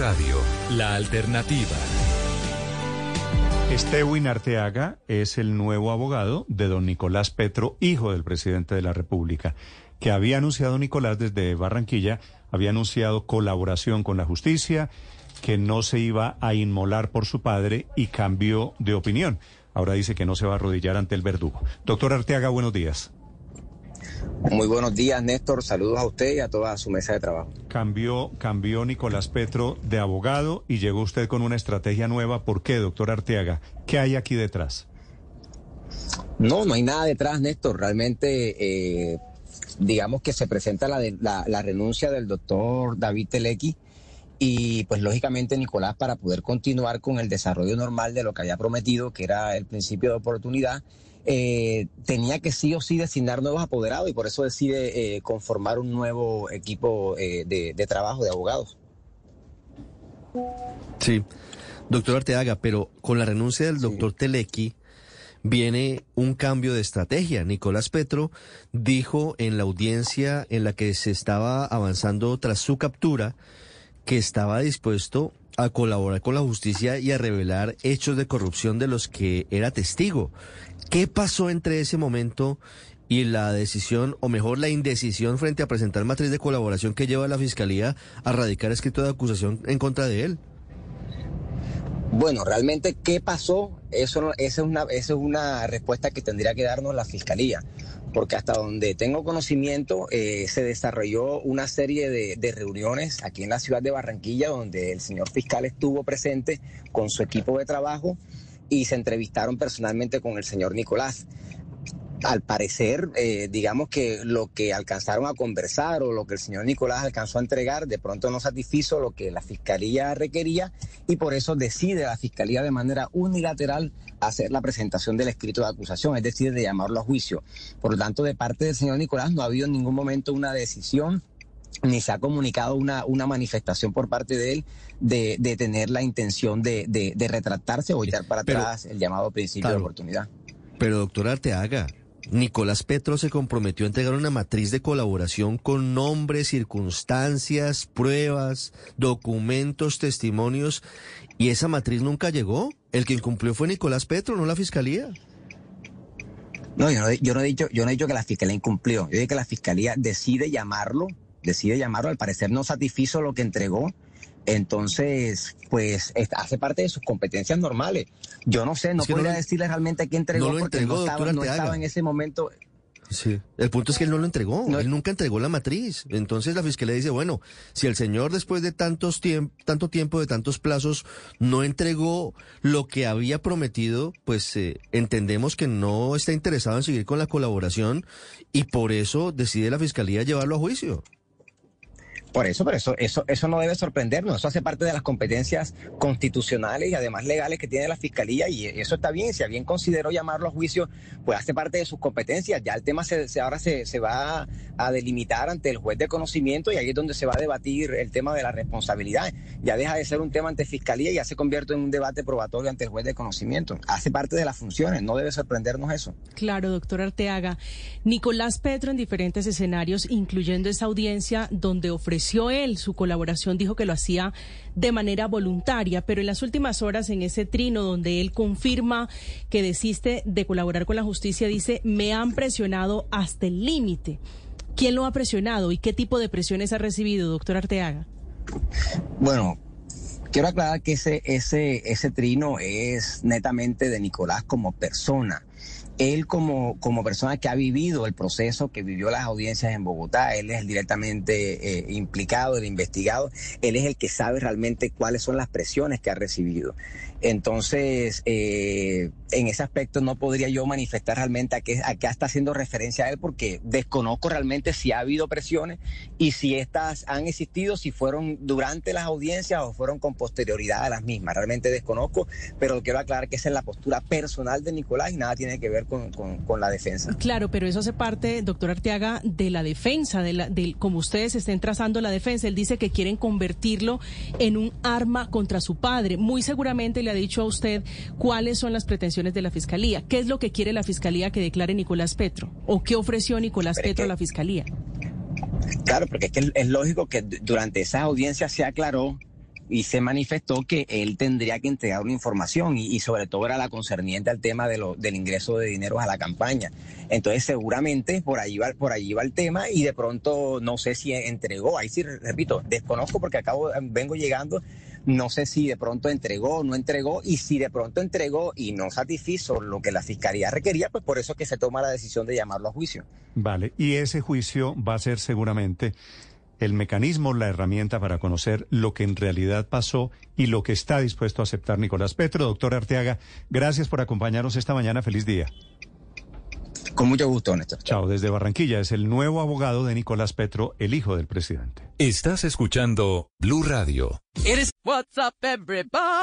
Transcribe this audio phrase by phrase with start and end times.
[0.00, 0.36] Radio,
[0.70, 1.76] la alternativa.
[3.70, 8.94] Estewin Arteaga es el nuevo abogado de don Nicolás Petro, hijo del presidente de la
[8.94, 9.54] República,
[9.98, 12.18] que había anunciado Nicolás desde Barranquilla,
[12.50, 14.88] había anunciado colaboración con la justicia,
[15.42, 19.38] que no se iba a inmolar por su padre y cambió de opinión.
[19.74, 21.62] Ahora dice que no se va a arrodillar ante el verdugo.
[21.84, 23.12] Doctor Arteaga, buenos días.
[24.40, 25.62] Muy buenos días, Néstor.
[25.62, 27.52] Saludos a usted y a toda su mesa de trabajo.
[27.68, 32.44] Cambió, cambió Nicolás Petro de abogado y llegó usted con una estrategia nueva.
[32.44, 33.60] ¿Por qué, doctor Arteaga?
[33.86, 34.86] ¿Qué hay aquí detrás?
[36.38, 37.78] No, no hay nada detrás, Néstor.
[37.78, 39.18] Realmente, eh,
[39.78, 43.76] digamos que se presenta la, la, la renuncia del doctor David Telequi
[44.38, 48.56] y pues lógicamente Nicolás para poder continuar con el desarrollo normal de lo que había
[48.56, 50.82] prometido, que era el principio de oportunidad,
[51.26, 55.78] eh, tenía que sí o sí designar nuevos apoderados y por eso decide eh, conformar
[55.78, 58.76] un nuevo equipo eh, de, trabajo de abogados.
[60.98, 61.22] Sí,
[61.88, 64.74] doctor Arteaga, pero con la renuncia del doctor Telequi
[65.42, 67.44] viene un cambio de estrategia.
[67.44, 68.30] Nicolás Petro
[68.72, 73.34] dijo en la audiencia en la que se estaba avanzando tras su captura
[74.04, 78.86] que estaba dispuesto a colaborar con la justicia y a revelar hechos de corrupción de
[78.86, 80.30] los que era testigo.
[80.90, 82.58] ¿Qué pasó entre ese momento
[83.08, 87.26] y la decisión, o mejor la indecisión frente a presentar matriz de colaboración que lleva
[87.26, 90.38] la Fiscalía a radicar escrito de acusación en contra de él?
[92.12, 93.70] Bueno, realmente, ¿qué pasó?
[93.92, 97.62] Eso, esa, es una, es una respuesta que tendría que darnos la Fiscalía,
[98.12, 103.60] porque hasta donde tengo conocimiento, eh, se desarrolló una serie de, reuniones aquí en la
[103.60, 108.18] ciudad de Barranquilla, donde el señor fiscal estuvo presente con su equipo de trabajo
[108.68, 111.26] y se entrevistaron personalmente con el señor Nicolás
[112.24, 116.64] al parecer, eh, digamos que lo que alcanzaron a conversar o lo que el señor
[116.64, 120.72] Nicolás alcanzó a entregar, de pronto no satisfizo lo que la fiscalía requería
[121.06, 125.68] y por eso decide la fiscalía de manera unilateral hacer la presentación del escrito de
[125.68, 127.42] acusación, es decir, de llamarlo a juicio.
[127.80, 130.52] Por lo tanto, de parte del señor Nicolás no ha habido en ningún momento una
[130.52, 131.22] decisión
[131.82, 134.64] ni se ha comunicado una, una manifestación por parte de él
[134.98, 139.70] de, de tener la intención de, de, retractarse o echar para atrás el llamado principio
[139.70, 140.28] de oportunidad.
[140.78, 141.86] Pero doctor Arteaga,
[142.30, 149.98] Nicolás Petro se comprometió a entregar una matriz de colaboración con nombres, circunstancias, pruebas, documentos,
[149.98, 150.82] testimonios,
[151.38, 152.70] y esa matriz nunca llegó.
[152.92, 155.10] El que incumplió fue Nicolás Petro, no la fiscalía.
[156.76, 157.00] No, yo
[157.34, 159.04] no, he dicho, yo no he dicho que la fiscalía incumplió.
[159.04, 161.08] Yo dije que la fiscalía decide llamarlo,
[161.42, 162.10] decide llamarlo.
[162.10, 163.92] Al parecer no satisfizo lo que entregó
[164.46, 168.06] entonces, pues hace parte de sus competencias normales.
[168.46, 172.02] Yo no sé, no podría decirle realmente a quién entregó, porque no, estaba, en ese
[172.02, 172.50] momento.
[173.10, 176.04] Sí, el punto es que él no lo entregó, él nunca entregó la matriz.
[176.10, 177.40] Entonces la fiscalía dice, bueno,
[177.72, 179.20] si el señor después de tantos
[179.64, 181.04] tanto tiempo, de tantos plazos,
[181.40, 187.04] no entregó lo que había prometido, pues eh, entendemos que no está interesado en seguir
[187.04, 188.06] con la colaboración
[188.52, 191.02] y por eso decide la fiscalía llevarlo a juicio.
[192.32, 194.36] Por eso, pero eso, eso, eso no debe sorprendernos.
[194.36, 198.66] Eso hace parte de las competencias constitucionales y además legales que tiene la fiscalía y
[198.66, 199.34] eso está bien.
[199.34, 200.88] Si alguien consideró llamarlo a juicio,
[201.24, 202.62] pues hace parte de sus competencias.
[202.64, 204.46] Ya el tema se, ahora se, se, va
[204.78, 207.92] a delimitar ante el juez de conocimiento y ahí es donde se va a debatir
[207.92, 209.32] el tema de la responsabilidad.
[209.62, 212.24] Ya deja de ser un tema ante fiscalía y ya se convierte en un debate
[212.24, 213.78] probatorio ante el juez de conocimiento.
[213.88, 215.02] Hace parte de las funciones.
[215.02, 216.14] No debe sorprendernos eso.
[216.34, 217.58] Claro, doctor Arteaga.
[218.04, 221.90] Nicolás Petro en diferentes escenarios, incluyendo esa audiencia donde
[222.50, 224.32] él su colaboración, dijo que lo hacía
[224.74, 229.08] de manera voluntaria, pero en las últimas horas en ese trino donde él confirma
[229.48, 234.18] que desiste de colaborar con la justicia, dice, me han presionado hasta el límite.
[234.76, 238.06] ¿Quién lo ha presionado y qué tipo de presiones ha recibido, doctor Arteaga?
[239.18, 239.58] Bueno,
[240.30, 245.42] quiero aclarar que ese, ese, ese trino es netamente de Nicolás como persona
[246.00, 250.34] él como, como persona que ha vivido el proceso, que vivió las audiencias en Bogotá,
[250.34, 253.30] él es directamente eh, implicado, el investigado,
[253.60, 256.74] él es el que sabe realmente cuáles son las presiones que ha recibido.
[257.20, 262.26] Entonces, eh, en ese aspecto no podría yo manifestar realmente a qué, a qué está
[262.26, 265.78] haciendo referencia a él porque desconozco realmente si ha habido presiones
[266.18, 270.90] y si estas han existido, si fueron durante las audiencias o fueron con posterioridad a
[270.90, 271.34] las mismas.
[271.34, 272.26] Realmente desconozco,
[272.58, 275.68] pero quiero aclarar que esa es la postura personal de Nicolás y nada tiene que
[275.68, 277.14] ver con, con, la defensa.
[277.18, 281.34] Claro, pero eso hace parte, doctor Arteaga, de la defensa, de, la, de como ustedes
[281.34, 282.48] estén trazando la defensa.
[282.48, 284.00] Él dice que quieren convertirlo
[284.38, 286.16] en un arma contra su padre.
[286.16, 287.82] Muy seguramente le ha dicho a usted
[288.18, 290.02] cuáles son las pretensiones de la Fiscalía.
[290.08, 292.50] ¿Qué es lo que quiere la Fiscalía que declare Nicolás Petro?
[292.66, 294.64] ¿O qué ofreció Nicolás Petro a la Fiscalía?
[295.84, 299.18] Claro, porque es que es lógico que durante esa audiencia se aclaró
[299.70, 303.68] y se manifestó que él tendría que entregar una información y, sobre todo era la
[303.68, 306.72] concerniente al tema de lo, del ingreso de dinero a la campaña.
[307.08, 310.96] Entonces seguramente por ahí va, por ahí va el tema y de pronto no sé
[310.96, 314.60] si entregó, ahí sí repito, desconozco porque acabo, vengo llegando,
[315.06, 318.72] no sé si de pronto entregó o no entregó y si de pronto entregó y
[318.72, 322.26] no satisfizo lo que la fiscalía requería, pues por eso que se toma la decisión
[322.26, 323.04] de llamarlo a juicio.
[323.34, 325.94] Vale, y ese juicio va a ser seguramente
[326.58, 331.00] el mecanismo, la herramienta para conocer lo que en realidad pasó y lo que está
[331.00, 332.44] dispuesto a aceptar Nicolás Petro.
[332.44, 333.18] Doctor Arteaga,
[333.48, 335.02] gracias por acompañarnos esta mañana.
[335.02, 335.46] Feliz día.
[337.00, 337.82] Con mucho gusto, Néstor.
[337.82, 341.82] Chao, desde Barranquilla es el nuevo abogado de Nicolás Petro, el hijo del presidente.
[341.96, 344.20] Estás escuchando Blue Radio.
[344.44, 346.20] It is what's up everybody.